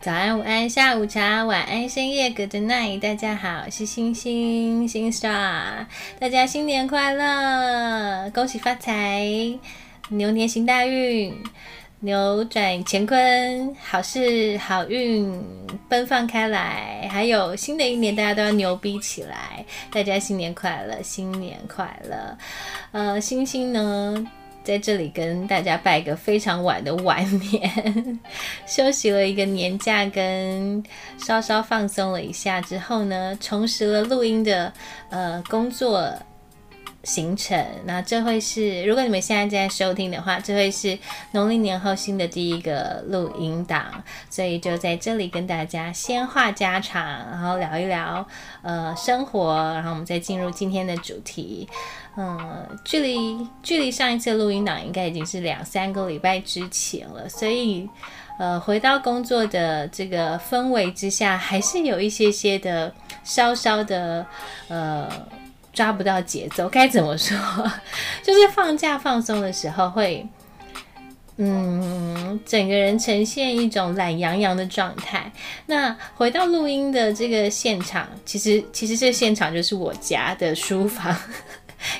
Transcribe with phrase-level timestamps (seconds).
[0.00, 5.84] 早安、午安、下午茶、晚安、深夜，Good night，大家好，我是星星星 star，
[6.18, 9.58] 大家新年快乐，恭喜发财，
[10.08, 11.36] 牛年行大运，
[11.98, 15.38] 扭转乾坤，好事好运
[15.86, 19.62] 奔放开来，还有新的一年，大家都要牛逼起来，
[19.92, 22.38] 大家新年快乐，新年快乐，
[22.92, 24.26] 呃，星星呢？
[24.70, 28.20] 在这里跟大家拜个非常晚的晚年，
[28.68, 30.80] 休息了一个年假，跟
[31.18, 34.72] 稍稍放松了一下之后呢，重拾了录音的
[35.08, 36.14] 呃工作。
[37.02, 40.98] 行程，那这会是如果你们现在在收听的话，这会是
[41.32, 48.26] 农历年后新的第一个录音档，所以就在这里跟大家先话家常，然后聊一聊
[48.62, 51.66] 呃生活，然后我们再进入今天的主题。
[52.16, 57.88] 嗯，距离距离上一次录音档应该已经是两三个礼拜之前了，所以
[58.38, 62.92] 呃回到工作的这个氛围之下，还是有一些些的
[63.24, 64.26] 稍稍的
[64.68, 65.08] 呃。
[65.72, 67.36] 抓不到节奏，该怎么说？
[68.22, 70.26] 就是放假放松的时候，会
[71.36, 75.32] 嗯，整个人呈现一种懒洋洋的状态。
[75.66, 81.16] 那回到录音的这个现场，其实其实这现场就是我家的书房。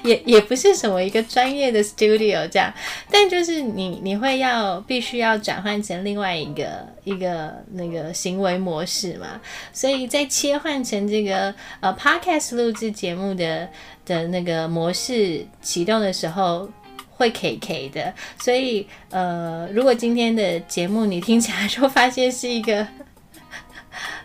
[0.02, 2.72] 也也不是什么一个专业的 studio 这样，
[3.10, 9.40] 但就是你你会要必须要转换成另外一个一个那个行为模式嘛，
[9.72, 13.68] 所以在切换成这个呃 podcast 录制节目的
[14.04, 16.68] 的那个模式启动的时候
[17.10, 22.86] 会 K K 的，所以呃如果今天的节目你听起来就发现是一个。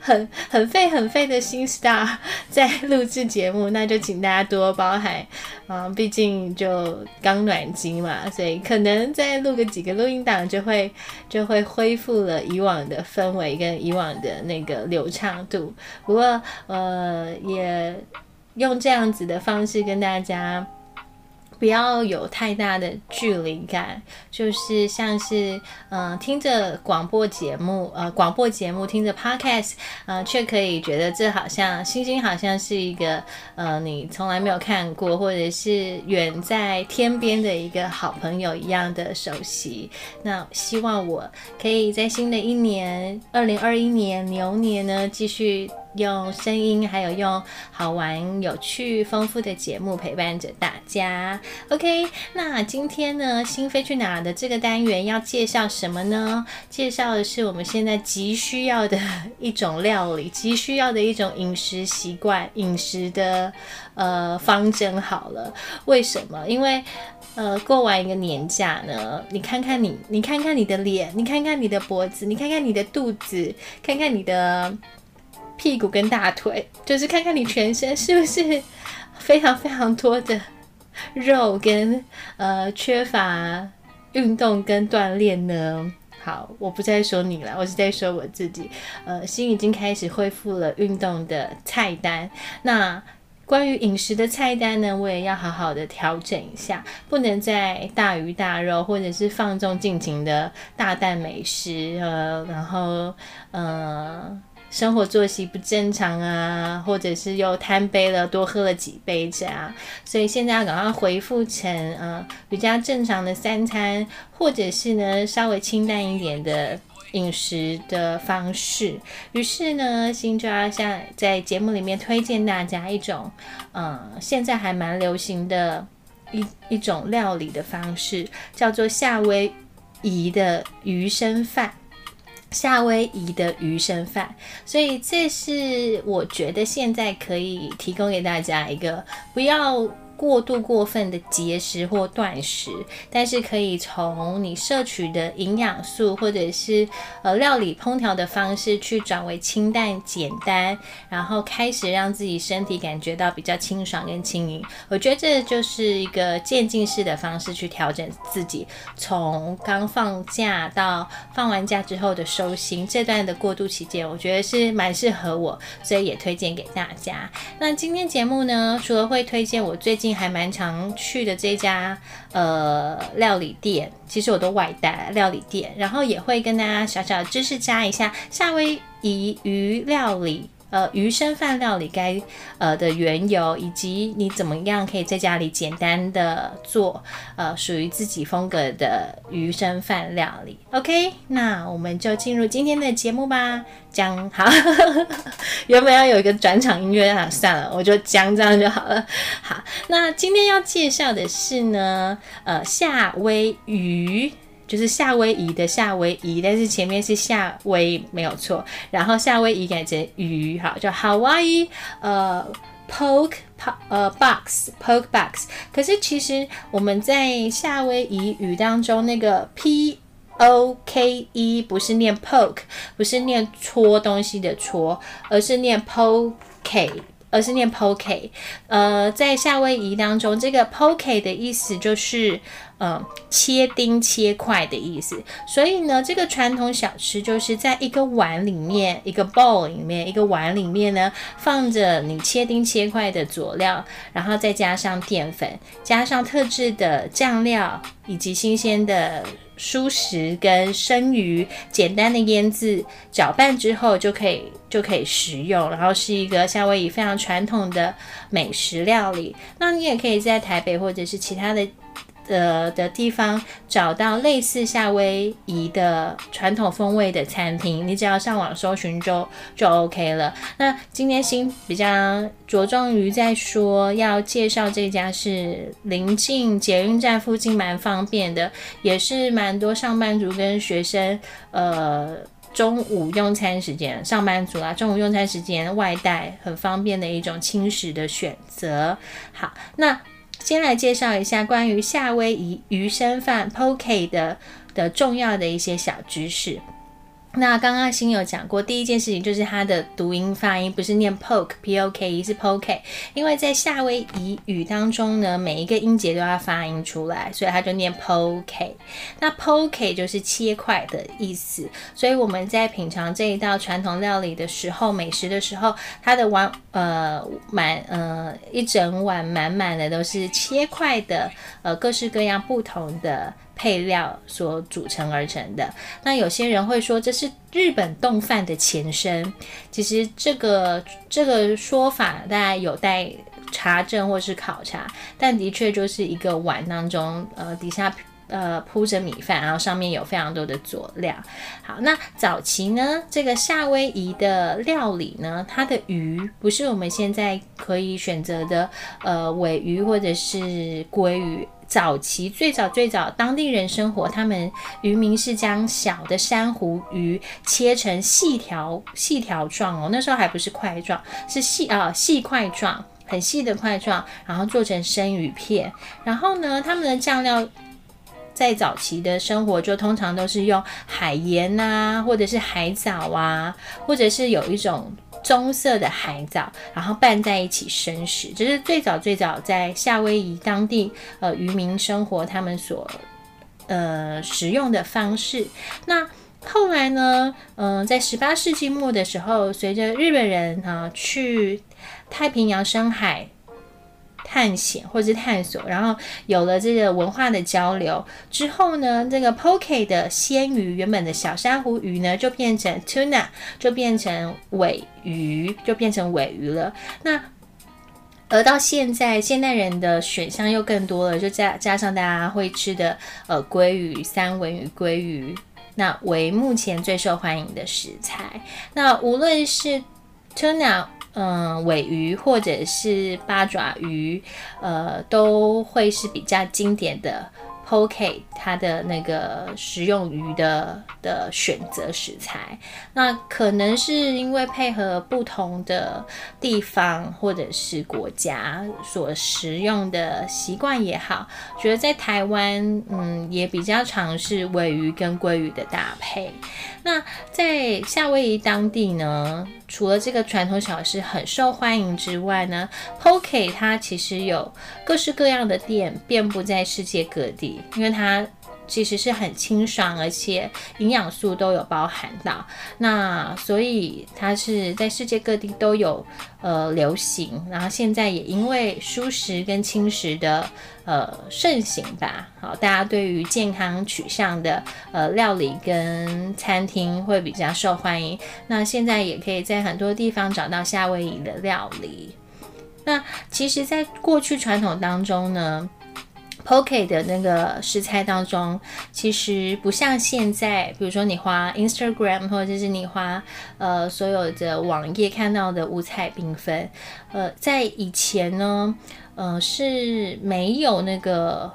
[0.05, 2.07] 很很费很费的新 star
[2.47, 5.25] 在录制节目，那就请大家多包涵
[5.65, 10.91] 啊，毕竟就刚暖机嘛，所以可能再录个几个录音档，就会
[11.27, 15.73] 就会恢复了以往的氛围跟以往的那个流畅度。
[16.05, 17.95] 不过呃，也
[18.53, 20.65] 用这样子的方式跟大家。
[21.59, 29.73] 不要有太大的距离感，就是像是嗯听着广播节目，呃广播节目听着 podcast，
[30.05, 33.23] 呃却可以觉得这好像星星好像是一个
[33.55, 39.89] 呃你从来没有看过，或者是远在天边的一个好朋友一样的熟悉。
[40.23, 41.29] 那希望我
[41.61, 45.69] 可以在新的一年二零二一年牛年呢继续。
[45.95, 47.41] 用声音，还有用
[47.71, 51.39] 好玩、有趣、丰富的节目陪伴着大家。
[51.69, 56.45] OK，那今天呢，心飞去哪的这个单元要介绍什么呢？
[56.69, 58.99] 介绍的是我们现在急需要的
[59.39, 63.51] 一种料理，急需要的一种饮食习惯、饮食的
[63.93, 65.01] 呃方针。
[65.01, 65.53] 好了，
[65.85, 66.45] 为什么？
[66.47, 66.83] 因为
[67.35, 74.77] 呃，过完一个年假呢，你看看你，你看看你的脸，你看看你的脖子，你看看你的肚子，看看你的。
[75.57, 78.61] 屁股跟大腿，就是看看你全身是不是
[79.17, 80.39] 非常非常多的
[81.13, 82.03] 肉，跟
[82.37, 83.67] 呃缺乏
[84.13, 85.91] 运动跟锻炼呢？
[86.23, 88.69] 好，我不再说你了，我是在说我自己。
[89.05, 92.29] 呃，心已经开始恢复了运动的菜单。
[92.63, 93.01] 那
[93.45, 103.13] 关于饮食的菜单呢，我也要好好的调整一下，不能再大鱼大肉，或者是放纵尽情的大啖美食，呃，然后
[103.51, 104.41] 呃。
[104.75, 116.77] 生活作息不正常啊，或者是又贪杯了，多喝了几杯这样，所以现在要赶快恢复成呃比较正常的三餐，或者是呢稍微清淡一点的
[117.13, 118.99] 饮食的方式。
[119.31, 123.31] 于是呢，新就要像在节目里面推荐大家一种，
[123.71, 125.87] 嗯，现在还蛮流行的
[126.33, 129.49] 一一种料理的方式，叫做夏威
[130.01, 131.73] 夷的鱼生饭。
[132.55, 134.33] 夏威夷的鱼生饭，
[134.65, 139.03] 所以这是我觉得现在可以提供给大家一个
[139.33, 139.85] 不要。
[140.25, 142.71] 过度过分的节食或断食，
[143.11, 146.89] 但是可以从你摄取的营养素或者是
[147.21, 150.75] 呃料理烹调的方式去转为清淡简单，
[151.09, 154.63] 然后开始让自己身体感觉到比较清爽跟轻盈。
[154.89, 158.65] 我觉得这就是一个渐进式的方式去调整自己，
[158.97, 167.29] 从刚放假到放完假之后的收心这段的过渡期间，我觉得是蛮适合我，所以也推荐给大家。
[167.59, 170.14] 那今天节目呢，除了会推荐我最近。
[170.15, 171.97] 还蛮常去的这家
[172.31, 180.49] 呃料理店，其实我都外带料理店，然后也会跟大家小小的知识加一下夏威夷鱼料理。
[180.75, 182.21] 呃鱼生饭料理该
[182.57, 187.01] 呃的缘由，以及你怎么样可以在家里简单的做
[187.37, 190.59] 呃属于自己风格的鱼生饭料理。
[190.71, 193.63] OK，那我们就进入今天的节目吧。
[193.89, 194.43] 姜好，
[195.67, 199.07] 原本要有一个转场音乐啊，算了，我就姜这样就好了。
[199.41, 204.33] 好，那今天要介绍的是呢，呃，夏威夷。
[204.67, 211.67] 就是夏威夷的夏威夷，但是前面是夏威没有错，然后夏威夷改成鱼，好叫 Hawaii
[212.01, 212.51] 呃
[212.89, 213.35] poke
[213.89, 215.45] 呃 box poke box。
[215.71, 219.99] 可是其实我们在夏威夷语当中，那个 p
[220.39, 222.63] o k e 不是念 poke，
[222.97, 226.91] 不是念戳东西的戳，而是念 poke，
[227.29, 228.31] 而是念 poke。
[228.65, 232.41] 呃，在夏威夷当中，这个 poke 的意思就是。
[232.77, 235.23] 嗯，切丁切块的意思。
[235.47, 249.23] 所以呢，这个传统小吃就是在一个碗里面，一个 bowl 里面，一个碗里面呢，放着你切丁切块的佐料，然后再加上淀粉，加上特制的酱料，以及新鲜的
[249.57, 255.69] 蔬食跟生鱼，简单的腌制，搅拌之后就可以就可以食用。
[255.69, 257.95] 然后是一个夏威夷非常传统的
[258.29, 259.33] 美食料理。
[259.59, 261.65] 那你也可以在台北或者是其他的。
[262.27, 270.33] 的的地方找到类似夏威夷的传统风味的餐厅，你只要上网搜寻就就 OK 了。
[270.57, 271.85] 那今天新比较
[272.47, 278.51] 着重于在说要介绍这家是临近捷运站附近，蛮方便的，
[278.81, 281.19] 也是蛮多上班族跟学生
[281.51, 282.17] 呃
[282.53, 288.97] 中午用餐时间，上班族啊中午用餐时间外带很方便的一种轻食的选择。
[289.31, 289.99] 好，那。
[290.45, 294.37] 先来介绍一下关于夏威夷鱼生饭 （poke） 的
[294.75, 296.61] 的重要的一些小知识。
[297.37, 302.79] 那刚刚新有讲过，第一件事情就是它的读音发音不是念 poke，p o k，是 poke，
[303.13, 308.71] 因为在夏威夷语当中呢，每一个音节都要发音出来，所以它就念 poke。
[309.19, 317.21] 那 poke 就是切块的意思，所以我们在品尝这一道传统料理的时候，美食的时候，它的碗呃
[317.51, 321.29] 满呃一整碗满满的都是切块的，
[321.63, 323.33] 呃各式各样不同的。
[323.55, 325.73] 配料所组成而成的。
[326.03, 329.33] 那有些人会说这是日本冻饭的前身，
[329.71, 333.09] 其实这个这个说法大家有待
[333.51, 334.85] 查证或是考察，
[335.17, 337.95] 但的确就是一个碗当中，呃，底下
[338.27, 341.15] 呃铺着米饭，然后上面有非常多的佐料。
[341.63, 348.69] 好，那早期呢，这个夏威夷的料理呢，它的鱼不是我们现在可以选择的，
[349.03, 351.47] 呃，尾鱼或者是鲑鱼。
[351.67, 354.51] 早期最早最早，当地人生活，他们
[354.81, 365.71] 渔民是将小的珊瑚鱼切成细条细条状哦，那时候还不是块状，是细啊细块状，很细的块状，然后做成生鱼片。
[366.03, 367.47] 然后呢，他们的酱料
[368.33, 374.91] 在早期的生活就通常都是用海盐呐，或者是海藻啊，或者是有一种。
[375.25, 382.87] 棕色的海藻，然后拌在一起生食，这是最早最早在夏威夷当地呃渔民生活他们所
[383.65, 385.47] 呃食用的方式。
[385.87, 386.07] 那
[386.45, 391.63] 后来呢，嗯，在十八世纪末的时候，随着日本人啊去
[392.11, 393.27] 太平洋深海。
[394.27, 395.95] 探险或者是探索，然后
[396.25, 403.25] 有了这个文化的交流之后呢，这个 poke 的鲜鱼原本的小珊瑚鱼呢，就变成 tuna，
[403.59, 406.73] 就变成尾鱼，就变成尾鱼了。
[407.03, 407.21] 那
[408.27, 412.97] 而到现在，现代人的选项又更多了，就加加上大家会吃的
[413.27, 415.35] 呃鲑鱼、三文鱼、鲑鱼，
[415.75, 418.41] 那为目前最受欢迎的食材。
[418.73, 419.83] 那无论是
[420.35, 420.85] tuna。
[421.15, 424.21] 嗯，尾鱼或者是八爪鱼，
[424.61, 427.27] 呃，都会是比较经典的。
[427.67, 432.57] Poke 它的那个食用鱼的的选择食材，
[432.93, 436.05] 那可能是因为配合不同的
[436.39, 441.27] 地方或者是国家所食用的习惯也好，
[441.59, 446.31] 觉得在台湾，嗯，也比较常是尾鱼跟鲑鱼的搭配。
[446.83, 452.69] 那在夏威夷当地呢，除了这个传统小吃很受欢迎之外呢
[453.01, 454.53] ，Poke 它其实有
[454.85, 457.54] 各式各样的店，遍布在世界各地。
[457.75, 458.25] 因为它
[458.67, 462.43] 其实是很清爽，而且营养素都有包含到。
[462.79, 466.03] 那所以它是在世界各地都有
[466.41, 470.49] 呃流行，然后现在也因为舒食跟轻食的
[470.83, 478.17] 呃盛行吧，好，大家对于健康取向的呃料理跟餐厅会比较受欢迎。
[478.47, 482.15] 那现在也可以在很多地方找到夏威夷的料理。
[482.83, 485.69] 那其实，在过去传统当中呢。
[486.45, 488.59] Poke 的那个食材当中，
[488.91, 493.23] 其实不像现在，比如说你花 Instagram 或者是你花
[493.57, 496.69] 呃所有的网页看到的五彩缤纷，
[497.11, 498.75] 呃，在以前呢，
[499.15, 501.51] 呃是没有那个。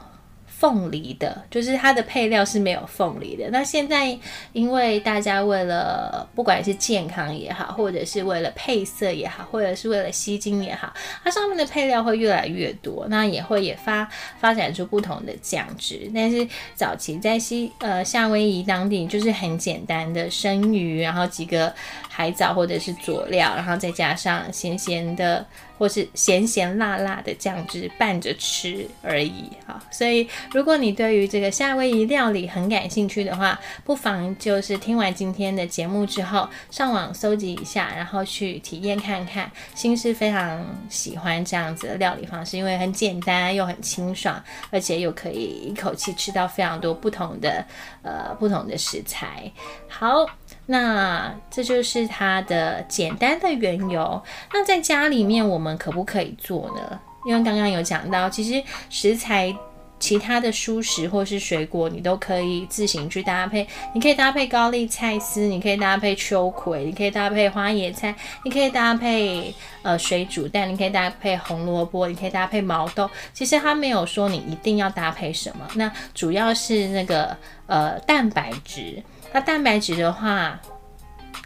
[0.61, 3.49] 凤梨的，就是它的配料是没有凤梨的。
[3.50, 4.14] 那现在，
[4.52, 10.93] 因为大家为了不管是健康也好，或者是为了配色也好，或者是为了吸睛也好，
[11.25, 13.07] 它上面的配料会越来越多。
[13.09, 14.07] 那也会也发
[14.38, 16.11] 发展出不同的酱汁。
[16.14, 21.73] 但是早期在西呃夏威夷当地，就是很简单的生鱼，然后几个
[22.07, 25.47] 海藻或者是佐料，然后再加上咸咸的。
[25.80, 39.50] 或是咸咸辣辣的酱汁拌着吃而已啊，所以如果你对于这个夏威夷料理很感兴趣的话，不妨就是听完今天的节目之后，上网搜集一下，然后去体验看看。
[39.75, 44.38] 心是非常喜欢这样子的料理方式，因为很简单又很清爽，
[44.70, 47.64] 而且又可以一口气吃到非常多不同的
[48.02, 49.50] 呃不同的食材。
[49.88, 50.26] 好。
[50.67, 54.23] 那这就是它的简单的缘由。
[54.52, 57.00] 那在家里面我们可不可以做呢？
[57.26, 59.55] 因为刚刚有讲到，其实食材
[59.99, 63.69] 其他的蔬食或是水果，你都可以自行去搭配。
[63.93, 73.11] 你可以搭配高丽菜丝，你可以搭配秋葵，你可以搭配花椰菜，你可以搭配呃水煮蛋，你可以搭配红萝卜，你可以搭配毛豆。
[73.35, 77.37] 其实它没有说你一定要搭配什么，那主要是那个
[77.67, 79.02] 呃蛋白质。
[79.32, 80.60] 那蛋白质的话，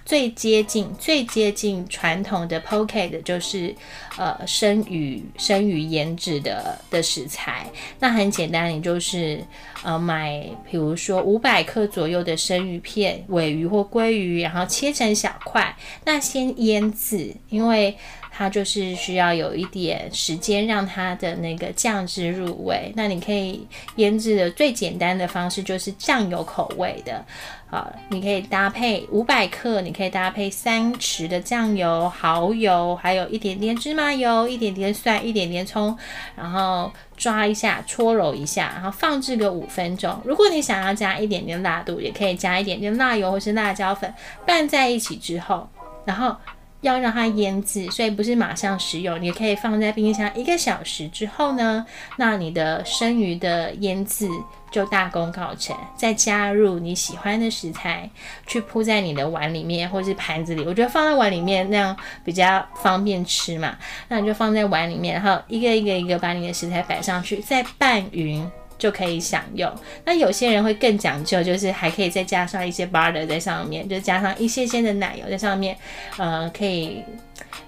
[0.05, 3.75] 最接近最接近传统的 poke 的就是
[4.17, 7.67] 呃生鱼生鱼腌制的的食材。
[7.99, 9.43] 那很简单，你就是
[9.83, 15.77] 呃买，比如说五百克左右的生鱼片、尾鱼或鲑鱼，然后切成小块。
[16.05, 17.97] 那先腌制，因为
[18.37, 22.93] 它就是需要有一点时间让它的那个酱汁入味。
[22.97, 23.65] 那你可以
[23.97, 27.25] 腌制的最简单的方式就是酱油口味的。
[27.71, 35.97] 啊，你可以搭配五百克，你可以搭配三匙的酱油、蚝油，还有一点点芝麻油、一点点蒜、一点点葱，
[36.37, 40.21] 然后抓一下、搓揉一下，然后放置个五分钟。
[40.25, 44.13] 如果你想要加一点点辣度，也可以加一点点辣油或是辣椒粉，
[44.47, 45.69] 拌在一起之后，
[46.05, 46.37] 然后。
[46.85, 51.85] 要让它腌制，所以不是马上食用，你可以放在冰箱一个小时之后呢，
[52.19, 54.29] 那你的生鱼的腌制
[54.71, 55.75] 就大功告成。
[55.97, 58.09] 再加入你喜欢的食材，
[58.47, 63.75] 去铺在你的碗里面或是盘子里，我觉得放在碗里面那样比较方便吃嘛。
[64.09, 68.47] 那你就放在碗里面，然后一个一个一个把你的食材摆上去，再拌匀。
[68.79, 69.73] 就可以享用。
[70.05, 75.77] 那有些人会更讲究，就是还可以再加上一些 butter 在上面，就加上一些些的奶油在上面，
[76.17, 77.03] 呃，可以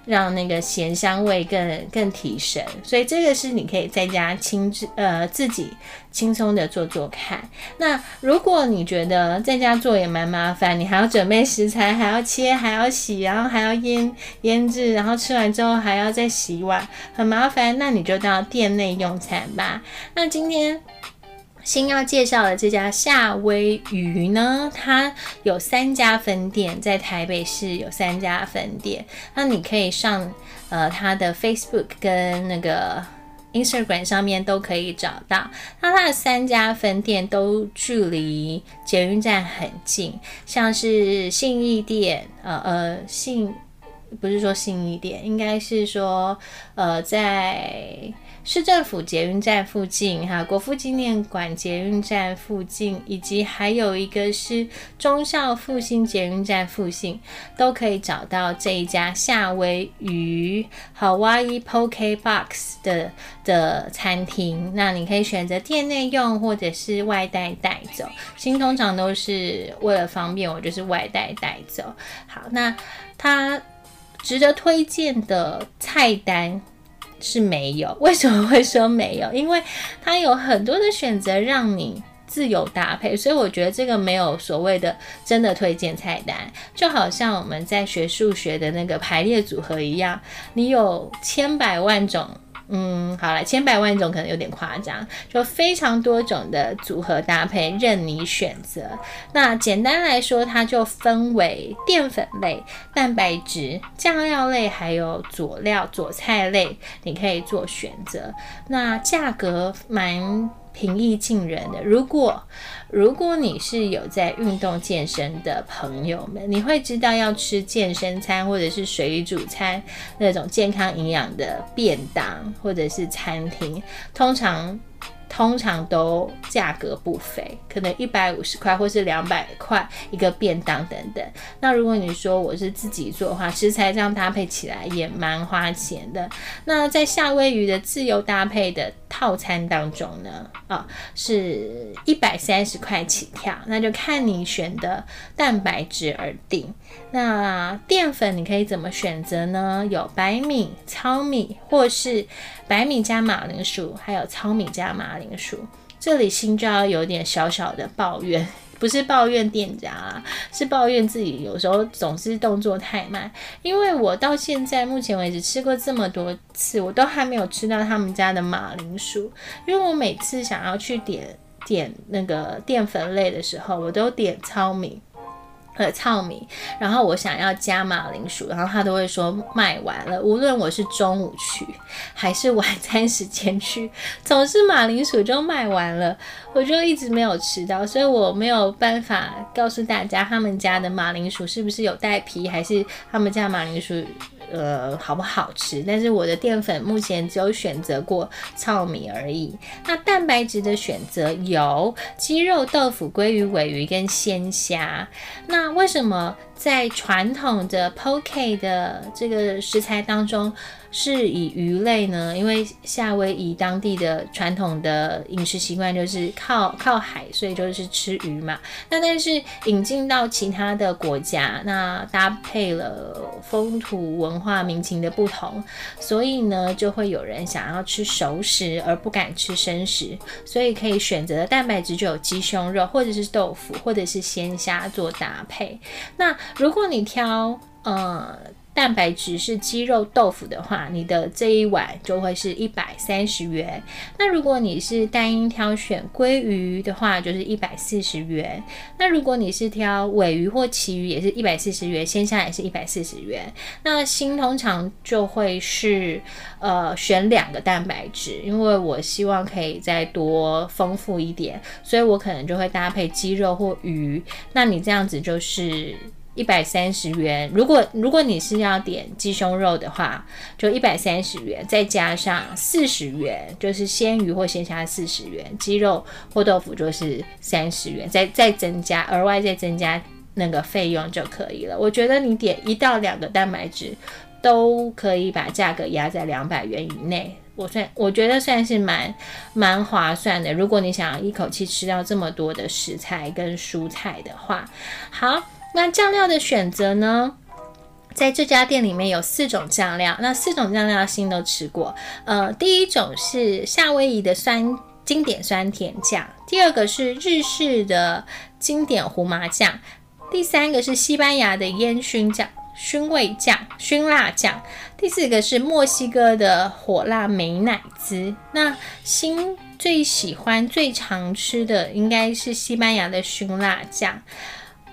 [0.05, 2.65] 让那个咸香味更更提神。
[2.83, 5.69] 所以这个是你可以在家亲自呃自己
[6.11, 7.41] 轻松的做做看。
[7.79, 17.77] 那如果你觉得在家做也蛮麻烦，你还要准备食材，还要切，还要洗，然后还要腌腌制，然后吃完之后还要再洗碗，很麻烦。
[17.79, 19.83] 那你就到店内用餐吧。
[20.15, 20.81] 那今天。
[21.67, 29.05] 新要介绍的这家夏威夷呢，它有三家分店，在台北市有三家分店。
[29.35, 30.33] 那你可以上
[30.69, 33.05] 呃它的 Facebook 跟那个
[33.53, 35.51] Instagram 上面都可以找到。
[35.81, 43.53] 那它的三家分店都距离捷运站很近，像是信义店，呃呃信
[44.21, 46.39] 不是说信义店，应该是说
[46.77, 48.13] 呃在。
[48.47, 54.65] 市政府捷运站附近，哈，国父纪念馆捷运站附近，以及还有一个是
[54.97, 57.21] 中孝复兴捷运站附近，
[57.57, 60.65] 都可以找到这一家夏威夷
[60.97, 63.11] Hawaii Poke Box 的
[63.45, 64.71] 的餐厅。
[64.77, 68.09] 那你可以选择店内用，或者是外带带走。
[68.37, 71.83] 新通常都是为了方便，我就是外带带走。
[72.29, 72.77] 好，那
[73.19, 73.61] 它
[74.23, 76.63] 值得推荐的菜单。
[77.21, 79.33] 是没有，为什么会说没有？
[79.33, 79.63] 因为
[80.03, 86.37] 它有很多的选择让你自由搭配，所以我觉得这个没有所谓的真的推荐菜单，
[86.75, 90.21] 就好像我们在学数学的那个排列组合一样，
[90.55, 92.29] 你有千百万种
[92.69, 98.83] 嗯，好了，千百万种可能有点夸张，就非常多种的组合搭配任你选择。
[99.33, 108.33] 那简单来说，它就分为淀粉类、蛋白质、酱料类，还有佐料、佐菜类，你可以做选择。
[108.69, 110.51] 那价格蛮。
[110.77, 111.83] 平易近人的。
[111.83, 112.43] 如果
[112.91, 119.83] 如果你是有在运动健身的朋友们，你会知道要吃健身餐或者是水煮餐
[120.19, 124.79] 那种健康营养的便当或者是餐厅，通常。
[125.37, 131.23] 通常都价格不菲，可能一百五十块或是两百块一个便当等等。
[131.61, 136.27] 那如果你说我是自己做的话，食材这样搭配起来也蛮花钱的。
[136.65, 145.05] 那在夏威夷的自由搭配的套餐当中呢，啊，是一百三十块起跳，那就看你选的
[145.37, 146.73] 蛋白质而定。
[147.11, 149.87] 那淀粉你可以怎么选择呢？
[149.91, 152.27] 有白米、糙米，或是
[152.67, 155.59] 白米加马铃薯，还有糙米加马铃薯。
[155.99, 158.47] 这里心就要有点小小的抱怨，
[158.79, 163.31] 不是抱怨店家啊，是抱怨自己有时候总是动作太慢。
[163.63, 169.33] 因为我到现在目前为止吃过这么多次，我都还没有吃到他们家的马铃薯。
[169.67, 175.01] 因为我每次想要去点点那个淀粉类的时候，我都点糙米。
[175.77, 176.47] 呃，糙米，
[176.81, 180.21] 然后我想要加马铃薯，然后他都会说卖完了。
[180.23, 181.67] 无论我是中午去
[182.15, 183.91] 还是晚餐时间去，
[184.25, 186.17] 总是马铃薯就卖完了，
[186.55, 194.03] 我就一直没有吃到，所以我没有办法告诉大家他们家的马铃薯是不是有带皮，还是他们家马铃薯。
[194.51, 195.83] 呃，好不好吃？
[195.87, 199.57] 但是我的淀粉目前只有选择过糙米而已。
[199.87, 205.09] 那蛋白质的选择有鸡肉、豆腐、鲑鱼、尾鱼跟鲜虾。
[205.47, 210.53] 那为什么在传统的 poke 的这个食材当中？
[210.99, 218.59] 是以鱼类呢，因为夏威夷当地的传统的饮食习惯就是靠靠海，所以就是吃鱼嘛。
[218.89, 225.63] 那但是引进到其他的国家，那搭配了风土文化民情的不同，
[226.01, 235.79] 所以呢就会有人想要吃熟食而不敢吃生食，所以可以选择的蛋白质就有鸡胸肉，或者是豆腐，或者是鲜虾做搭配。
[236.17, 238.39] 那如果你挑呃。
[238.77, 243.83] 蛋白质是鸡肉豆腐的话，你的这一碗就会是一百三十元。
[244.19, 248.63] 那如果你是单一挑选鲑鱼的话，就是一百四十元。
[248.99, 253.51] 那如果你是挑尾鱼或旗鱼，也是一百四十元，鲜虾也是一百四十元。
[253.83, 256.21] 那新通常就会是
[256.59, 264.23] 呃选两个蛋白质，因为我希望可以再多丰富一点，所以我可能就会搭配鸡肉或鱼。
[264.53, 265.97] 那你这样子就是。
[266.37, 270.25] 一百三十元，如果如果你是要点鸡胸肉的话，
[270.59, 280.01] 就一百三十元，再加上四十元，就是鲜鱼或鲜虾四十元，鸡肉或豆腐就是三十元，再再增加额外再增加
[280.35, 281.77] 那个费用就可以了。
[281.77, 283.95] 我觉得你点一到两个蛋白质，
[284.43, 289.13] 都可以把价格压在两百元以内，我算我觉得算是蛮
[289.55, 290.53] 蛮划算的。
[290.53, 294.69] 如果你想要一口气吃到这么多的食材跟蔬菜的话，
[295.11, 295.43] 好。
[295.77, 297.37] 那酱料的选择呢？
[298.15, 301.95] 在这家店里面有四种酱料，那四种酱料新都吃过。
[302.25, 308.25] 呃，第一种是夏威夷的酸经典酸甜酱，第二个是日式的
[308.59, 309.79] 经典胡麻酱，
[310.31, 314.63] 第三个是西班牙的烟熏酱、熏味酱、熏辣酱，
[314.97, 318.35] 第四个是墨西哥的火辣美乃滋。
[318.53, 324.23] 那新最喜欢、最常吃的应该是西班牙的熏辣酱。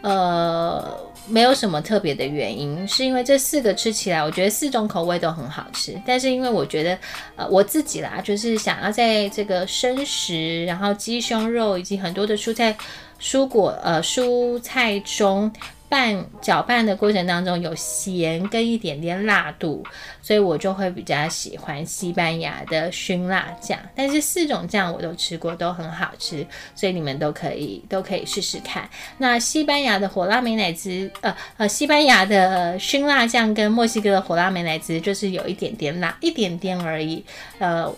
[0.03, 5.99] 呃，没有什么特别的原因，是因为这四个吃起来，我觉得四种口味都很好吃。
[6.05, 6.99] 但是因为我觉得，
[7.37, 12.77] 呃，我自己啦，就是想要在这个生食，然后鸡胸肉以及很多的蔬菜、
[13.19, 15.49] 蔬果，呃，蔬菜中。
[15.93, 19.83] 拌搅拌的过程当中有咸跟一点点辣度，
[20.23, 23.77] 所以我就会比较喜欢西班牙的熏辣酱。
[23.95, 28.89] 但是四种酱我都吃过，都很好吃，所以你们都可以都可以试试看。
[29.19, 37.23] 那西班牙的火辣美乃滋，呃呃，西班牙的熏辣酱跟墨西哥的火辣美乃滋就是有一点点辣，一点点而已，
[37.59, 37.93] 呃。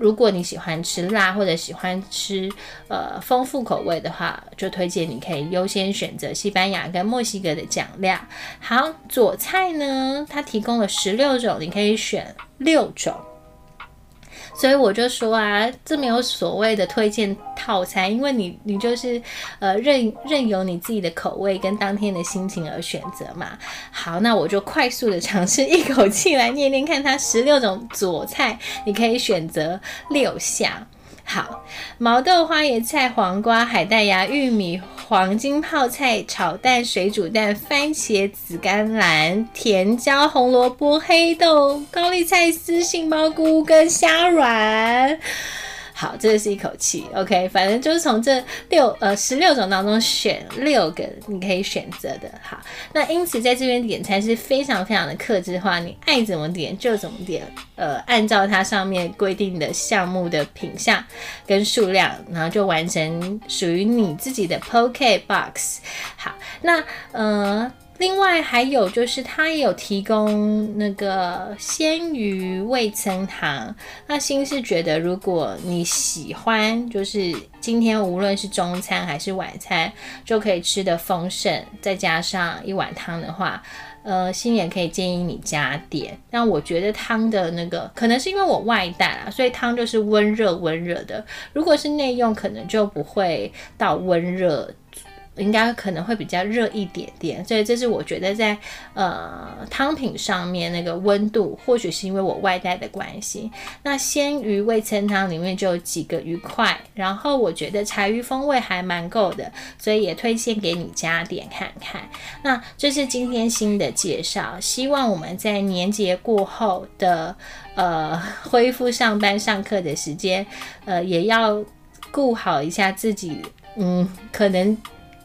[0.00, 2.50] 如果你喜欢吃辣或者喜欢吃
[2.88, 8.18] 呃丰富口味的话，就推荐你可以优先选择西班牙跟墨西哥的酱料。
[8.60, 13.14] 好，佐菜呢，它提供了十六种，你可以选六种。
[14.54, 19.20] 所以我就说啊，这没有所谓的推荐套餐，因为你你就是
[19.58, 23.58] 呃任任由你自己的口味跟当天的心情而选择嘛。
[23.90, 30.86] 好，那我就快速的尝试一口气来念念看，它十六种佐菜，你可以选择六项。
[31.24, 31.64] 好，
[31.98, 45.18] 毛豆、花椰菜、黄瓜、海带芽、玉米、黄金泡菜、炒蛋、水煮蛋、番茄、紫甘蓝、甜椒、红萝卜、黑豆、高丽菜丝、杏鲍菇跟虾软。
[46.00, 52.32] 好，这是一口气，OK，反正就是从这六呃十六种当中选六个你可以选择的。
[52.42, 52.58] 好，
[52.94, 61.04] 那因此在这边点餐是非常非常的克制化，你爱怎么点就怎么点，呃，按照它上面规定的项目的品相
[61.46, 65.80] 跟数量，然后就完成属于你自己的 Poke Box。
[66.16, 66.32] 好，
[66.62, 66.82] 那
[67.12, 67.70] 呃。
[68.00, 73.76] 另外还有就是，它也有提供那个鲜鱼味噌汤。
[74.06, 79.92] 那新是觉得，如果你喜欢，就是今天无论是中餐还是晚餐，
[80.24, 83.62] 就可以吃的丰盛，再加上一碗汤的话，
[84.02, 86.18] 呃，新也可以建议你加点。
[86.30, 91.22] 但我觉得汤的那个，可能是因为我外带啊，所以汤就是温热温热的。
[91.52, 94.74] 如果是内用，可能就不会到温热。
[95.36, 98.56] 应该可能会比较热一点点，所以这是我觉得在
[98.94, 103.50] 呃汤品上面那个温度，或许是因为我外带的关系。
[103.82, 112.02] 那鲜鱼味噌汤里面就有几个鱼块，然后我觉得柴鱼风味还蛮够的，所以也推荐给你加点看看。
[112.42, 117.34] 那这是今天新的介绍，希望我们在年节过后的
[117.76, 120.44] 呃恢复上班上课的时间，
[120.84, 121.64] 呃也要
[122.10, 123.40] 顾好一下自己，
[123.76, 124.76] 嗯，可能。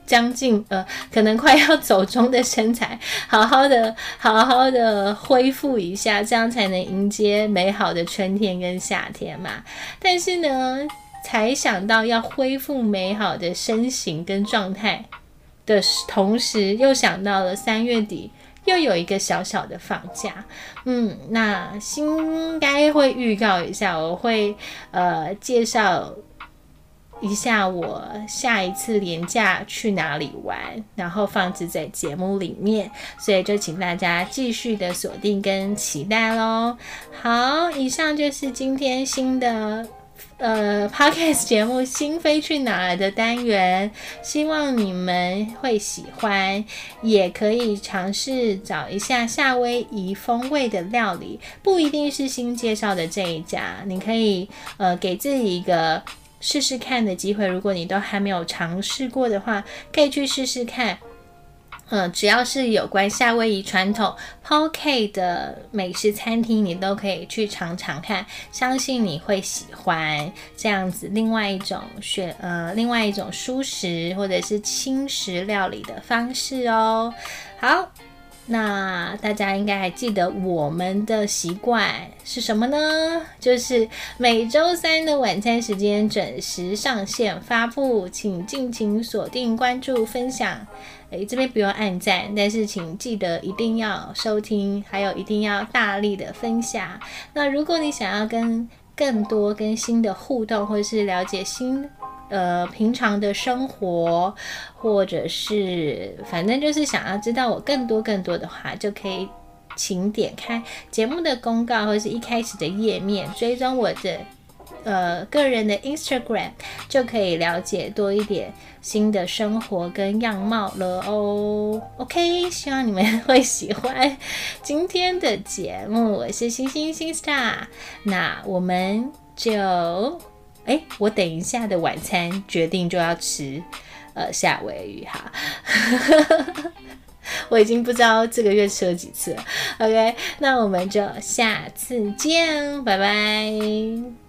[0.06, 9.64] 将近呃，可能快要走中的身材， 好好的，好好的恢复一下，这样才能迎接美好的春天跟夏天嘛。
[10.00, 10.88] 但是呢，
[11.24, 15.06] 才想到要恢复美好的身形跟状态
[15.66, 18.30] 的同时，又想到了三月底
[18.66, 20.46] 又有一个小小的放假。
[20.86, 24.56] 嗯，那应该会预告一下，我会
[24.92, 26.14] 呃介绍。
[27.22, 30.58] 一下我下一次年假去哪里玩，
[30.96, 36.78] 然后放置在节目里面，所以就请大家继续的锁定跟期待喽。
[37.22, 39.88] 好，以上就是今天新的
[40.38, 43.90] 呃 podcast 节目《心飞去哪儿》的单元，
[44.22, 46.64] 希望你们会喜欢，
[47.02, 54.48] 也可以尝试找一下夏威夷风味的料理，不一定是新介绍的这一家，你可以
[54.78, 56.04] 呃给自己一个。
[56.40, 60.98] 试试看的机会，如果你都还没有尝试过的话，可以去试试看。
[61.90, 71.08] 嗯，只要是有关夏威夷传统 Poke 的美食餐厅，你都可以去尝尝看，相信你会喜欢这样子。
[71.12, 77.14] 另外一种选呃，另外一种舒食或者是轻食料理的方式哦。
[77.60, 77.92] 好。
[78.48, 81.90] 那大家应该还记得我们的习惯
[82.24, 82.78] 是什么呢？
[83.40, 90.68] 就是每周三的晚餐时间准时上线发布，请尽情锁定、关注、分享。
[91.10, 97.00] 诶，这边不用按赞，但是请记得一定要收听，还有一定要大力的分享。
[97.34, 101.88] 那如果你想要跟更多跟新的互动，或者是了解新。
[102.28, 104.34] 呃，平常的生活，
[104.76, 109.30] 或者是反正就是想要知道我更多更多的话，就可以
[109.76, 114.20] 请点开节目的公告，或者是一开始的页面，追踪我的
[114.84, 116.50] 呃个人的 Instagram，
[116.90, 121.80] 就可以了解多一点新的生活跟样貌了哦。
[121.98, 124.18] OK，希望你们会喜欢
[124.64, 127.54] 今天的节目，我是星星星 star，
[128.04, 130.20] 那我们就。
[130.66, 133.62] 哎，我等一下的晚餐决定就要吃，
[134.14, 135.32] 呃，夏威夷哈，
[137.50, 139.46] 我已经不知道这个月吃了几次了。
[139.80, 144.25] OK，那我们就下次见，拜拜。